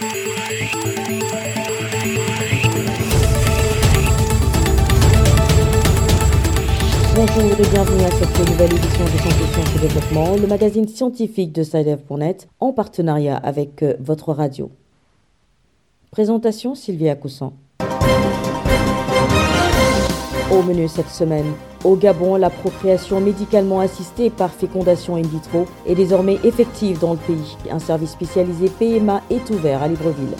[0.00, 0.22] Bonjour
[7.42, 12.48] et bienvenue à cette nouvelle édition de Sciences et Développement, le magazine scientifique de SciDev.net
[12.60, 14.70] en partenariat avec euh, votre radio.
[16.12, 17.54] Présentation Sylvia Coussan.
[20.50, 21.52] Au menu cette semaine,
[21.84, 27.18] au Gabon, la procréation médicalement assistée par fécondation in vitro est désormais effective dans le
[27.18, 27.58] pays.
[27.70, 30.36] Un service spécialisé PMA est ouvert à Libreville.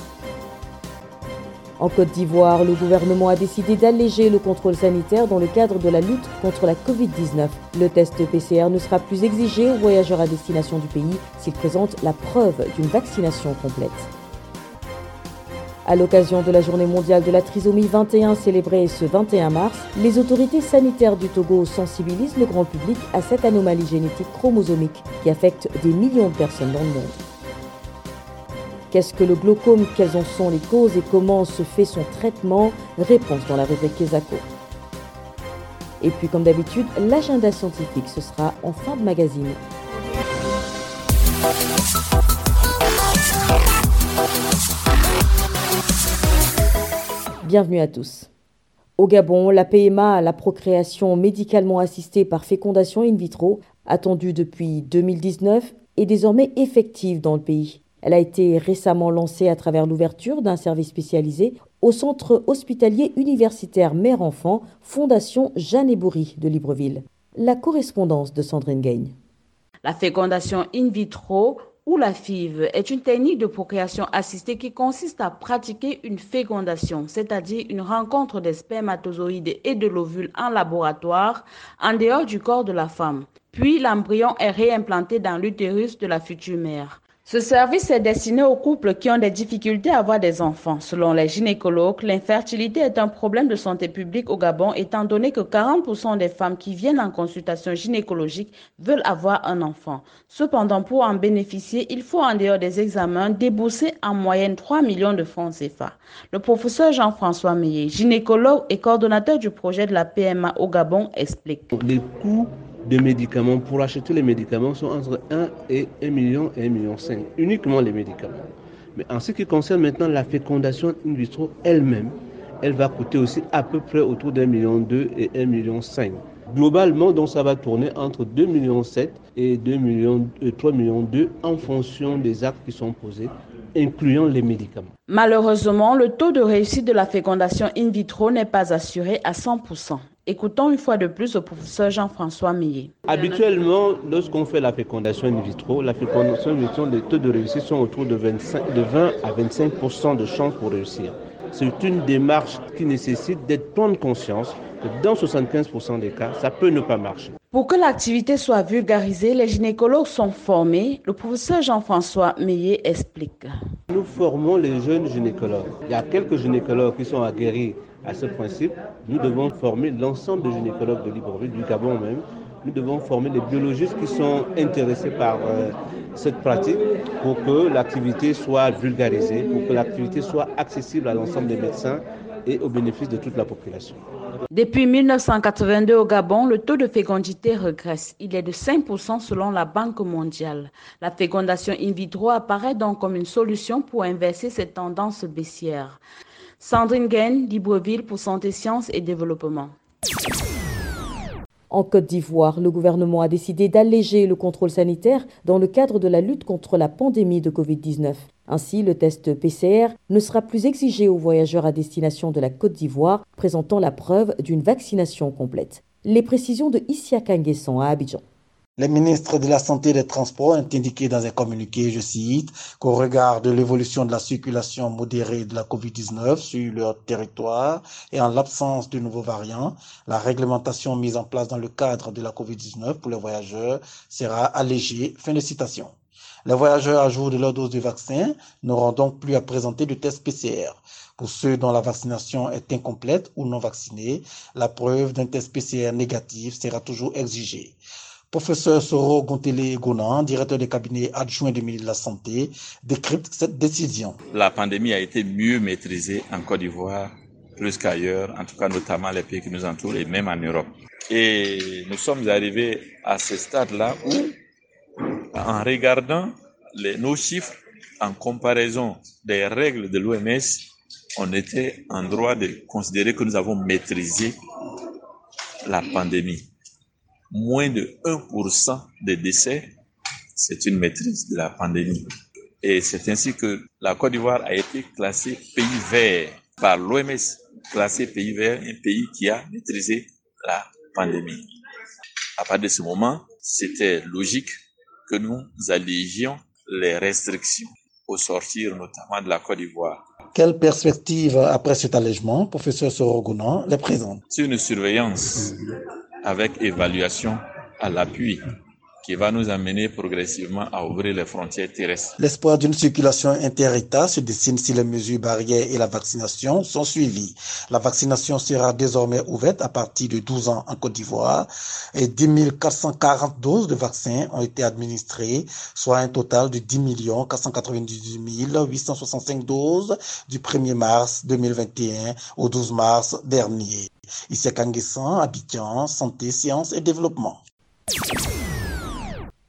[1.79, 5.91] En Côte d'Ivoire, le gouvernement a décidé d'alléger le contrôle sanitaire dans le cadre de
[5.91, 7.49] la lutte contre la Covid-19.
[7.79, 12.03] Le test PCR ne sera plus exigé aux voyageurs à destination du pays s'ils présentent
[12.03, 14.18] la preuve d'une vaccination complète.
[15.89, 20.19] À l'occasion de la journée mondiale de la trisomie 21 célébrée ce 21 mars, les
[20.19, 25.67] autorités sanitaires du Togo sensibilisent le grand public à cette anomalie génétique chromosomique qui affecte
[25.83, 27.09] des millions de personnes dans le monde.
[28.91, 29.87] Qu'est-ce que le glaucome?
[29.97, 32.71] Quelles en sont les causes et comment se fait son traitement?
[32.99, 34.37] Réponse dans la rubrique Kesako.
[36.03, 39.55] Et puis comme d'habitude, l'agenda scientifique, ce sera en fin de magazine.
[47.49, 48.29] Bienvenue à tous.
[48.99, 55.75] Au Gabon, la PMA, la procréation médicalement assistée par fécondation in vitro, attendue depuis 2019,
[55.97, 57.81] est désormais effective dans le pays.
[58.03, 63.95] Elle a été récemment lancée à travers l'ouverture d'un service spécialisé au centre hospitalier universitaire
[63.95, 67.03] Mère-Enfant, Fondation Jeanne Bourri de Libreville.
[67.39, 69.15] La correspondance de Sandrine Gagne.
[69.85, 71.57] La fécondation in vitro
[71.89, 77.05] ou la FIV est une technique de procréation assistée qui consiste à pratiquer une fécondation,
[77.07, 81.47] c'est-à-dire une rencontre des spermatozoïdes et de l'ovule en laboratoire
[81.81, 83.25] en dehors du corps de la femme.
[83.53, 87.01] Puis l'embryon est réimplanté dans l'utérus de la future mère.
[87.31, 90.81] Ce service est destiné aux couples qui ont des difficultés à avoir des enfants.
[90.81, 95.41] Selon les gynécologues, l'infertilité est un problème de santé publique au Gabon étant donné que
[95.41, 100.03] 40% des femmes qui viennent en consultation gynécologique veulent avoir un enfant.
[100.27, 105.13] Cependant, pour en bénéficier, il faut en dehors des examens débourser en moyenne 3 millions
[105.13, 105.93] de francs CFA.
[106.33, 111.69] Le professeur Jean-François Meillet, gynécologue et coordonnateur du projet de la PMA au Gabon, explique
[112.89, 116.97] de médicaments, pour acheter les médicaments, sont entre 1 et 1 million et 1 million
[116.97, 118.35] 5, uniquement les médicaments.
[118.97, 122.09] Mais en ce qui concerne maintenant la fécondation in vitro elle-même,
[122.63, 126.13] elle va coûter aussi à peu près autour d'un million 2 et 1 million 5.
[126.55, 130.27] Globalement, donc, ça va tourner entre 2 millions 7 et 2 millions,
[130.57, 133.29] 3 millions 2 en fonction des actes qui sont posés,
[133.77, 134.89] incluant les médicaments.
[135.09, 139.99] Malheureusement, le taux de réussite de la fécondation in vitro n'est pas assuré à 100%.
[140.31, 142.91] Écoutons une fois de plus le professeur Jean-François Millet.
[143.07, 147.63] Habituellement, lorsqu'on fait la fécondation in vitro, la fécondation in vitro, les taux de réussite
[147.63, 151.15] sont autour de, 25, de 20 à 25% de chances pour réussir.
[151.51, 156.69] C'est une démarche qui nécessite d'être prendre conscience que dans 75% des cas, ça peut
[156.69, 157.33] ne pas marcher.
[157.51, 161.01] Pour que l'activité soit vulgarisée, les gynécologues sont formés.
[161.07, 163.47] Le professeur Jean-François Meillet explique.
[163.89, 165.73] Nous formons les jeunes gynécologues.
[165.87, 168.73] Il y a quelques gynécologues qui sont aguerris à ce principe,
[169.09, 172.21] nous devons former l'ensemble des gynécologues de Libreville, du Gabon même.
[172.65, 175.71] Nous devons former les biologistes qui sont intéressés par euh,
[176.15, 176.77] cette pratique
[177.23, 182.01] pour que l'activité soit vulgarisée, pour que l'activité soit accessible à l'ensemble des médecins
[182.47, 183.95] et au bénéfice de toute la population.
[184.51, 188.17] Depuis 1982 au Gabon, le taux de fécondité regresse.
[188.19, 190.71] Il est de 5% selon la Banque mondiale.
[191.01, 196.01] La fécondation in vitro apparaît donc comme une solution pour inverser cette tendance baissière.
[196.61, 197.07] Sandrine
[197.49, 199.69] Libreville pour Santé, Sciences et Développement.
[201.71, 206.09] En Côte d'Ivoire, le gouvernement a décidé d'alléger le contrôle sanitaire dans le cadre de
[206.09, 208.15] la lutte contre la pandémie de Covid-19.
[208.49, 212.73] Ainsi, le test PCR ne sera plus exigé aux voyageurs à destination de la Côte
[212.73, 215.85] d'Ivoire présentant la preuve d'une vaccination complète.
[216.05, 218.21] Les précisions de Issia Kanguesson à Abidjan.
[218.81, 222.51] Les ministres de la Santé et des Transports ont indiqué dans un communiqué, je cite,
[222.79, 227.83] qu'au regard de l'évolution de la circulation modérée de la COVID-19 sur leur territoire
[228.13, 229.75] et en l'absence de nouveaux variants,
[230.07, 234.45] la réglementation mise en place dans le cadre de la COVID-19 pour les voyageurs sera
[234.45, 235.13] allégée.
[235.19, 235.89] Fin de citation.
[236.47, 238.33] Les voyageurs à jour de leur dose de vaccin
[238.63, 240.71] n'auront donc plus à présenter de test PCR.
[241.17, 244.23] Pour ceux dont la vaccination est incomplète ou non vaccinés,
[244.55, 247.75] la preuve d'un test PCR négatif sera toujours exigée.
[248.31, 252.51] Professeur Soro Gontele Gonan, directeur des cabinets adjoints du ministre de la Santé,
[252.83, 254.15] décrypte cette décision.
[254.35, 257.11] La pandémie a été mieux maîtrisée en Côte d'Ivoire
[257.57, 260.67] plus qu'ailleurs, en tout cas notamment les pays qui nous entourent et même en Europe.
[261.11, 264.13] Et nous sommes arrivés à ce stade-là où,
[265.35, 266.31] en regardant
[266.99, 267.55] nos chiffres
[268.01, 270.41] en comparaison des règles de l'OMS,
[271.19, 274.35] on était en droit de considérer que nous avons maîtrisé
[275.67, 276.48] la pandémie.
[277.31, 279.69] Moins de 1% des décès,
[280.35, 282.07] c'est une maîtrise de la pandémie.
[282.63, 286.31] Et c'est ainsi que la Côte d'Ivoire a été classée pays vert
[286.61, 287.19] par l'OMS,
[287.71, 290.07] classé pays vert, un pays qui a maîtrisé
[290.47, 290.65] la
[290.95, 291.47] pandémie.
[292.39, 294.51] À partir de ce moment, c'était logique
[295.11, 296.39] que nous allégions
[296.81, 297.69] les restrictions
[298.07, 300.05] au sortir notamment de la Côte d'Ivoire.
[300.35, 304.23] Quelle perspective après cet allègement, professeur Sorogounan, les présente?
[304.29, 305.55] C'est une surveillance
[306.25, 307.39] avec évaluation
[307.81, 308.41] à l'appui
[309.09, 312.15] qui va nous amener progressivement à ouvrir les frontières terrestres.
[312.19, 317.35] L'espoir d'une circulation inter-État se dessine si les mesures barrières et la vaccination sont suivies.
[317.71, 321.47] La vaccination sera désormais ouverte à partir de 12 ans en Côte d'Ivoire
[321.95, 326.81] et 10 440 doses de vaccins ont été administrées, soit un total de 10
[327.31, 329.97] 498 865 doses
[330.29, 333.89] du 1er mars 2021 au 12 mars dernier.
[335.87, 337.39] Santé, Sciences et Développement.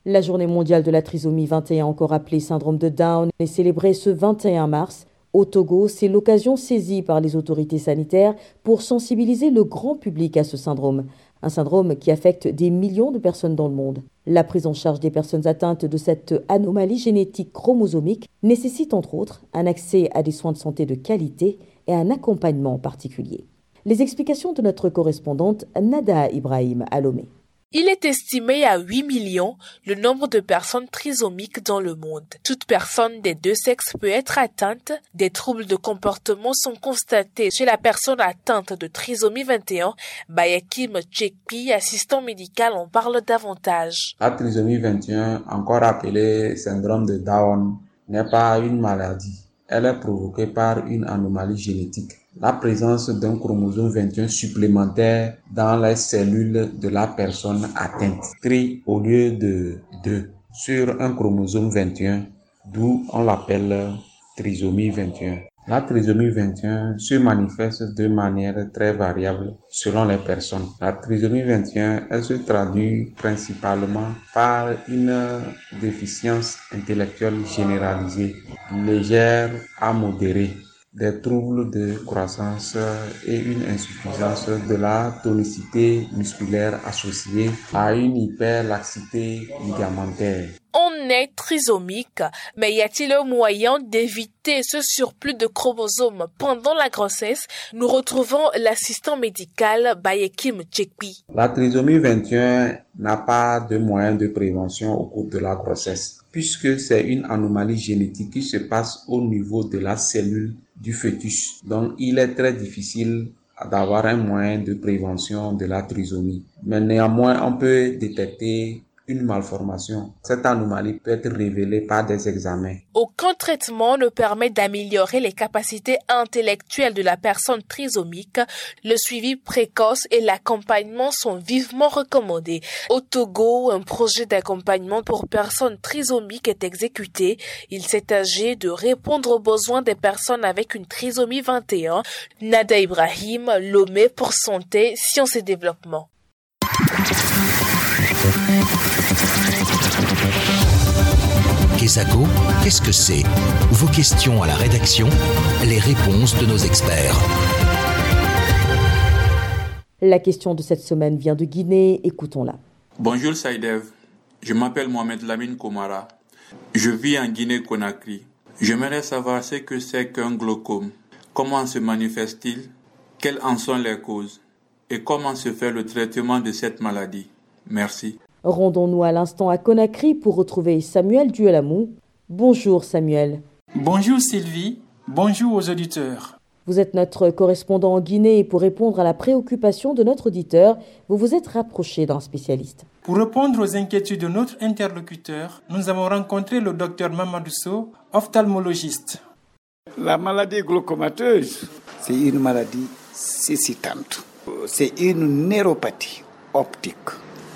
[0.06, 4.10] La journée mondiale de la trisomie 21, encore appelée syndrome de Down, est célébrée ce
[4.10, 5.06] 21 mars.
[5.34, 8.34] Au Togo, c'est l'occasion saisie par les autorités sanitaires
[8.64, 11.06] pour sensibiliser le grand public à ce syndrome,
[11.44, 14.02] un syndrome qui affecte des millions de personnes dans le monde.
[14.26, 19.44] La prise en charge des personnes atteintes de cette anomalie génétique chromosomique nécessite entre autres
[19.54, 23.46] un accès à des soins de santé de qualité et un accompagnement particulier.
[23.86, 27.30] Les explications de notre correspondante Nada Ibrahim Alomé.
[27.72, 29.56] Il est estimé à 8 millions
[29.86, 32.26] le nombre de personnes trisomiques dans le monde.
[32.44, 34.92] Toute personne des deux sexes peut être atteinte.
[35.14, 39.94] Des troubles de comportement sont constatés chez la personne atteinte de trisomie 21.
[40.30, 44.16] Bayakim Tchekpi, assistant médical, en parle davantage.
[44.20, 47.78] La trisomie 21, encore appelée syndrome de Down,
[48.08, 49.44] n'est pas une maladie.
[49.68, 55.96] Elle est provoquée par une anomalie génétique la présence d'un chromosome 21 supplémentaire dans les
[55.96, 58.24] cellules de la personne atteinte.
[58.42, 62.26] Tri au lieu de 2 sur un chromosome 21,
[62.72, 63.92] d'où on l'appelle
[64.38, 65.40] trisomie 21.
[65.68, 70.66] La trisomie 21 se manifeste de manière très variable selon les personnes.
[70.82, 75.42] La trisomie 21, elle se traduit principalement par une
[75.80, 78.36] déficience intellectuelle généralisée,
[78.84, 80.56] légère à modérée
[81.00, 82.78] des troubles de croissance
[83.26, 90.50] et une insuffisance de la tonicité musculaire associée à une hyperlaxité ligamentaire.
[90.74, 92.22] On est trisomique,
[92.56, 97.48] mais y a-t-il un moyen d'éviter ce surplus de chromosomes pendant la grossesse?
[97.74, 101.24] Nous retrouvons l'assistant médical Bayekim Tchekpi.
[101.34, 106.80] La trisomie 21 n'a pas de moyen de prévention au cours de la grossesse, puisque
[106.80, 111.62] c'est une anomalie génétique qui se passe au niveau de la cellule du fœtus.
[111.66, 113.32] Donc il est très difficile
[113.70, 116.44] d'avoir un moyen de prévention de la trisomie.
[116.64, 120.14] Mais néanmoins, on peut détecter une malformation.
[120.24, 122.78] Cette anomalie peut être révélée par des examens.
[122.94, 128.40] Aucun traitement ne permet d'améliorer les capacités intellectuelles de la personne trisomique.
[128.84, 132.62] Le suivi précoce et l'accompagnement sont vivement recommandés.
[132.90, 137.38] Au Togo, un projet d'accompagnement pour personnes trisomiques est exécuté.
[137.72, 142.04] Il s'est agi de répondre aux besoins des personnes avec une trisomie 21.
[142.42, 146.10] Nada Ibrahim, Lomé pour Santé, Sciences et Développement.
[151.78, 152.26] Kesako,
[152.62, 153.24] qu'est-ce que c'est?
[153.72, 155.08] Vos questions à la rédaction,
[155.66, 157.16] les réponses de nos experts.
[160.02, 162.56] La question de cette semaine vient de Guinée, écoutons-la.
[163.00, 163.84] Bonjour Saïdev,
[164.42, 166.08] je m'appelle Mohamed Lamine Komara.
[166.74, 168.24] Je vis en Guinée-Conakry.
[168.62, 170.92] J'aimerais savoir ce que c'est qu'un glaucome.
[171.34, 172.70] Comment se manifeste-t-il?
[173.20, 174.42] Quelles en sont les causes?
[174.90, 177.30] Et comment se fait le traitement de cette maladie?
[177.70, 178.20] Merci.
[178.44, 181.90] Rendons-nous à l'instant à Conakry pour retrouver Samuel Duelamou.
[182.30, 183.42] Bonjour Samuel.
[183.76, 184.80] Bonjour Sylvie.
[185.08, 186.40] Bonjour aux auditeurs.
[186.66, 190.78] Vous êtes notre correspondant en Guinée et pour répondre à la préoccupation de notre auditeur,
[191.08, 192.86] vous vous êtes rapproché d'un spécialiste.
[193.02, 199.22] Pour répondre aux inquiétudes de notre interlocuteur, nous avons rencontré le docteur Mamadou Sow, ophtalmologiste.
[199.98, 201.68] La maladie glaucomateuse,
[202.02, 204.24] c'est une maladie cécitante.
[204.68, 206.96] C'est une neuropathie optique.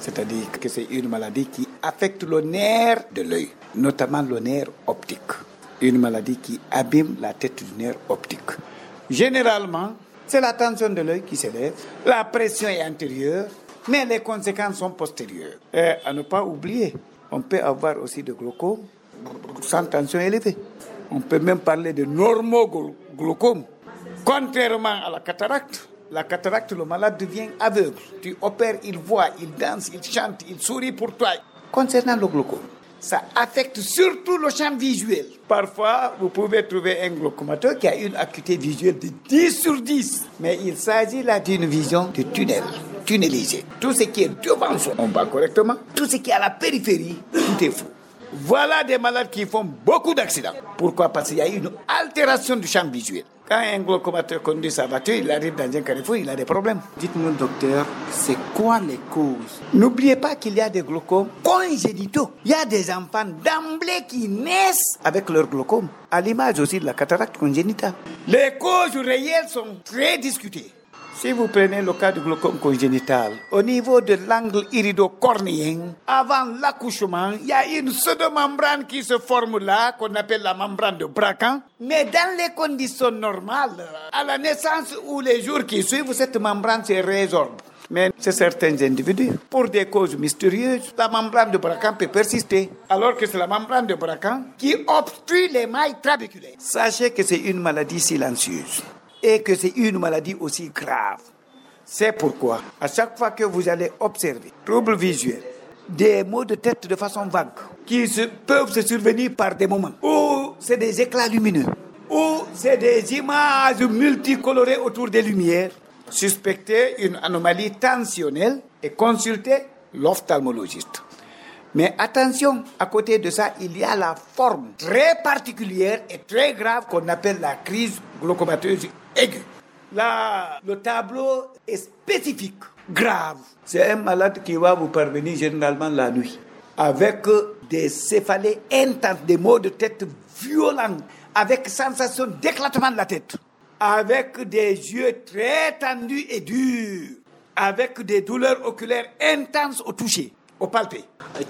[0.03, 5.31] C'est-à-dire que c'est une maladie qui affecte le nerf de l'œil, notamment le nerf optique.
[5.79, 8.51] Une maladie qui abîme la tête du nerf optique.
[9.09, 9.93] Généralement,
[10.27, 11.73] c'est la tension de l'œil qui s'élève,
[12.05, 13.45] la pression est antérieure,
[13.87, 15.55] mais les conséquences sont postérieures.
[15.73, 16.93] Et à ne pas oublier,
[17.31, 18.79] on peut avoir aussi de glaucome
[19.61, 20.57] sans tension élevée.
[21.11, 23.63] On peut même parler de normoglaucome.
[24.25, 27.97] Contrairement à la cataracte, la cataracte, le malade devient aveugle.
[28.21, 31.29] Tu opères, il voit, il danse, il chante, il sourit pour toi.
[31.71, 32.59] Concernant le glaucome,
[32.99, 35.25] ça affecte surtout le champ visuel.
[35.47, 40.25] Parfois, vous pouvez trouver un glaucomateur qui a une acuité visuelle de 10 sur 10.
[40.39, 42.63] Mais il s'agit là d'une vision de tunnel,
[43.05, 43.65] tunnelisé.
[43.79, 45.77] Tout ce qui est devant son, on va correctement.
[45.95, 47.85] Tout ce qui est à la périphérie, tout est fou.
[48.33, 50.53] Voilà des malades qui font beaucoup d'accidents.
[50.77, 51.09] Pourquoi?
[51.09, 53.23] Parce qu'il y a une altération du champ visuel.
[53.47, 56.79] Quand un glaucomateur conduit sa voiture, il arrive dans un carrefour, il a des problèmes.
[56.97, 59.59] Dites-moi, docteur, c'est quoi les causes?
[59.73, 62.31] N'oubliez pas qu'il y a des glaucomes congénitaux.
[62.45, 66.85] Il y a des enfants d'emblée qui naissent avec leur glaucome, à l'image aussi de
[66.85, 67.93] la cataracte congénitale.
[68.29, 70.71] Les causes réelles sont très discutées.
[71.15, 77.31] Si vous prenez le cas du glaucome congénital, au niveau de l'angle iridocornéen, avant l'accouchement,
[77.39, 81.61] il y a une pseudomembrane qui se forme là, qu'on appelle la membrane de Bracan.
[81.79, 86.83] Mais dans les conditions normales, à la naissance ou les jours qui suivent, cette membrane
[86.83, 87.61] se résorbe.
[87.89, 93.15] Mais chez certains individus, pour des causes mystérieuses, la membrane de Bracan peut persister, alors
[93.15, 96.55] que c'est la membrane de Bracan qui obstrue les mailles trabéculaires.
[96.57, 98.81] Sachez que c'est une maladie silencieuse
[99.23, 101.21] et que c'est une maladie aussi grave.
[101.85, 105.41] C'est pourquoi, à chaque fois que vous allez observer troubles visuels,
[105.87, 107.47] des maux de tête de façon vague,
[107.85, 108.05] qui
[108.45, 111.65] peuvent se survenir par des moments, ou c'est des éclats lumineux,
[112.09, 115.71] ou c'est des images multicolorées autour des lumières,
[116.09, 119.63] suspectez une anomalie tensionnelle et consultez
[119.93, 121.01] l'ophtalmologiste.
[121.75, 126.53] Mais attention, à côté de ça, il y a la forme très particulière et très
[126.53, 128.87] grave qu'on appelle la crise glaucomateuse
[129.93, 133.37] Là, le tableau est spécifique, grave.
[133.63, 136.39] C'est un malade qui va vous parvenir généralement la nuit,
[136.75, 137.25] avec
[137.69, 140.05] des céphalées intenses, des maux de tête
[140.41, 140.97] violents,
[141.35, 143.35] avec sensation d'éclatement de la tête,
[143.79, 147.17] avec des yeux très tendus et durs,
[147.55, 151.03] avec des douleurs oculaires intenses au toucher au palpé.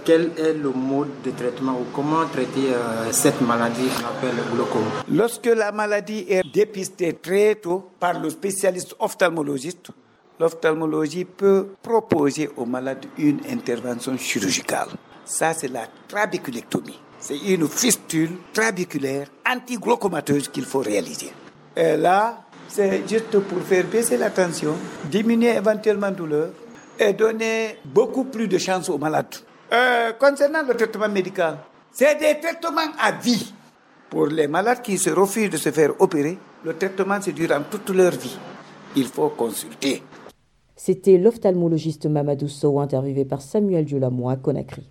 [0.03, 4.55] Quel est le mode de traitement ou comment traiter euh, cette maladie qu'on appelle le
[4.55, 4.85] glaucome?
[5.11, 9.91] Lorsque la maladie est dépistée très tôt par le spécialiste ophtalmologiste,
[10.39, 14.89] l'ophtalmologie peut proposer au malade une intervention chirurgicale.
[15.25, 16.99] Ça, c'est la trabiculectomie.
[17.19, 21.31] C'est une fistule trabiculaire antiglaucomateuse qu'il faut réaliser.
[21.77, 26.49] Et là, c'est juste pour faire baisser la tension, diminuer éventuellement la douleur,
[26.99, 29.35] et donner beaucoup plus de chance aux malades.
[29.71, 31.57] Euh, concernant le traitement médical,
[31.91, 33.53] c'est des traitements à vie.
[34.09, 37.89] Pour les malades qui se refusent de se faire opérer, le traitement c'est durant toute
[37.89, 38.37] leur vie.
[38.95, 40.03] Il faut consulter.
[40.75, 44.85] C'était l'ophtalmologiste Mamadou Sow, interviewé par Samuel Dulamois à Conakry.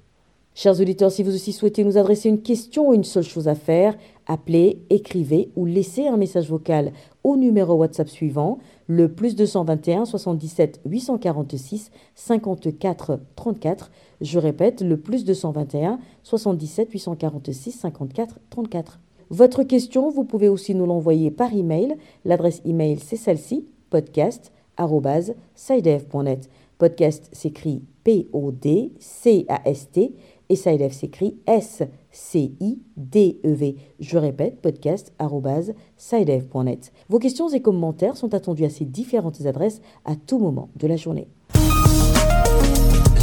[0.54, 3.54] Chers auditeurs, si vous aussi souhaitez nous adresser une question ou une seule chose à
[3.54, 3.94] faire,
[4.32, 10.80] appelez, écrivez ou laissez un message vocal au numéro WhatsApp suivant, le plus 221 77
[10.86, 13.90] 846 54 34.
[14.20, 19.00] Je répète, le plus 221 77 846 54 34.
[19.30, 21.96] Votre question, vous pouvez aussi nous l'envoyer par email.
[22.24, 26.50] L'adresse email, c'est celle-ci, podcast.sidev.net.
[26.78, 30.14] Podcast s'écrit P-O-D-C-A-S-T
[30.52, 33.76] et SciDev s'écrit S-C-I-D-E-V.
[34.00, 36.92] Je répète, podcast.sidev.net.
[37.08, 40.96] Vos questions et commentaires sont attendus à ces différentes adresses à tout moment de la
[40.96, 41.26] journée.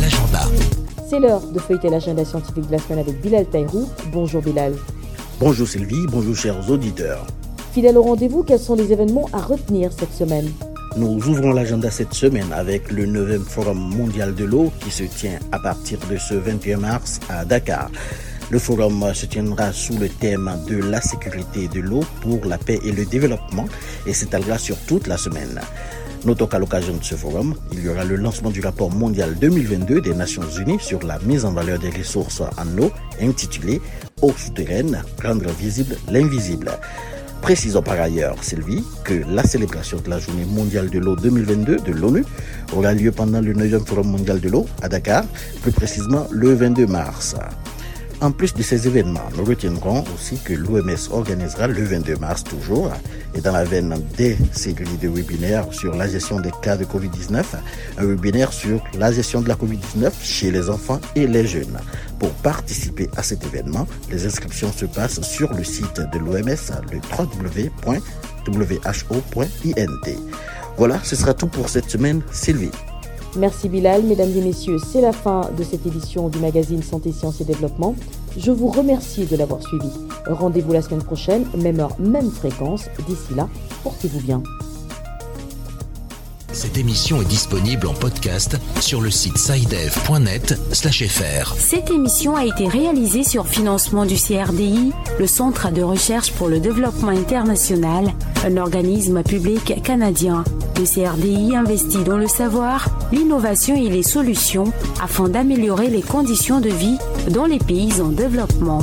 [0.01, 0.39] L'agenda.
[1.07, 3.85] C'est l'heure de feuilleter l'agenda scientifique de la semaine avec Bilal Taïrou.
[4.11, 4.73] Bonjour Bilal.
[5.39, 7.27] Bonjour Sylvie, bonjour chers auditeurs.
[7.73, 10.49] Fidèle au rendez-vous, quels sont les événements à retenir cette semaine?
[10.97, 15.39] Nous ouvrons l'agenda cette semaine avec le 9e Forum mondial de l'eau qui se tient
[15.51, 17.89] à partir de ce 21 mars à Dakar.
[18.49, 22.79] Le forum se tiendra sous le thème de la sécurité de l'eau pour la paix
[22.83, 23.67] et le développement
[24.07, 25.61] et s'étalera sur toute la semaine.
[26.25, 30.01] Notons qu'à l'occasion de ce forum, il y aura le lancement du rapport mondial 2022
[30.01, 32.91] des Nations Unies sur la mise en valeur des ressources en eau
[33.21, 33.79] intitulé
[34.21, 36.71] Eau souterraine, rendre visible l'invisible.
[37.41, 41.91] Précisons par ailleurs, Sylvie, que la célébration de la Journée mondiale de l'eau 2022 de
[41.91, 42.25] l'ONU
[42.75, 45.23] aura lieu pendant le 9e Forum mondial de l'eau à Dakar,
[45.61, 47.35] plus précisément le 22 mars.
[48.21, 52.91] En plus de ces événements, nous retiendrons aussi que l'OMS organisera le 22 mars toujours,
[53.33, 57.43] et dans la veine des séries de webinaires sur la gestion des cas de Covid-19,
[57.97, 61.79] un webinaire sur la gestion de la Covid-19 chez les enfants et les jeunes.
[62.19, 66.57] Pour participer à cet événement, les inscriptions se passent sur le site de l'OMS,
[66.91, 67.99] le www.who.int.
[70.77, 72.21] Voilà, ce sera tout pour cette semaine.
[72.31, 72.71] Sylvie.
[73.35, 77.41] Merci Bilal, mesdames et messieurs, c'est la fin de cette édition du magazine Santé, Sciences
[77.41, 77.95] et Développement.
[78.37, 79.89] Je vous remercie de l'avoir suivi.
[80.27, 82.85] Rendez-vous la semaine prochaine, même heure, même fréquence.
[83.07, 83.47] D'ici là,
[83.83, 84.41] portez-vous bien.
[86.51, 91.55] Cette émission est disponible en podcast sur le site sidev.net/fr.
[91.55, 96.59] Cette émission a été réalisée sur financement du CRDI, le Centre de recherche pour le
[96.59, 98.11] développement international,
[98.43, 100.43] un organisme public canadien.
[100.79, 104.71] Le CRDI investit dans le savoir, l'innovation et les solutions
[105.03, 106.97] afin d'améliorer les conditions de vie
[107.31, 108.79] dans les pays en développement.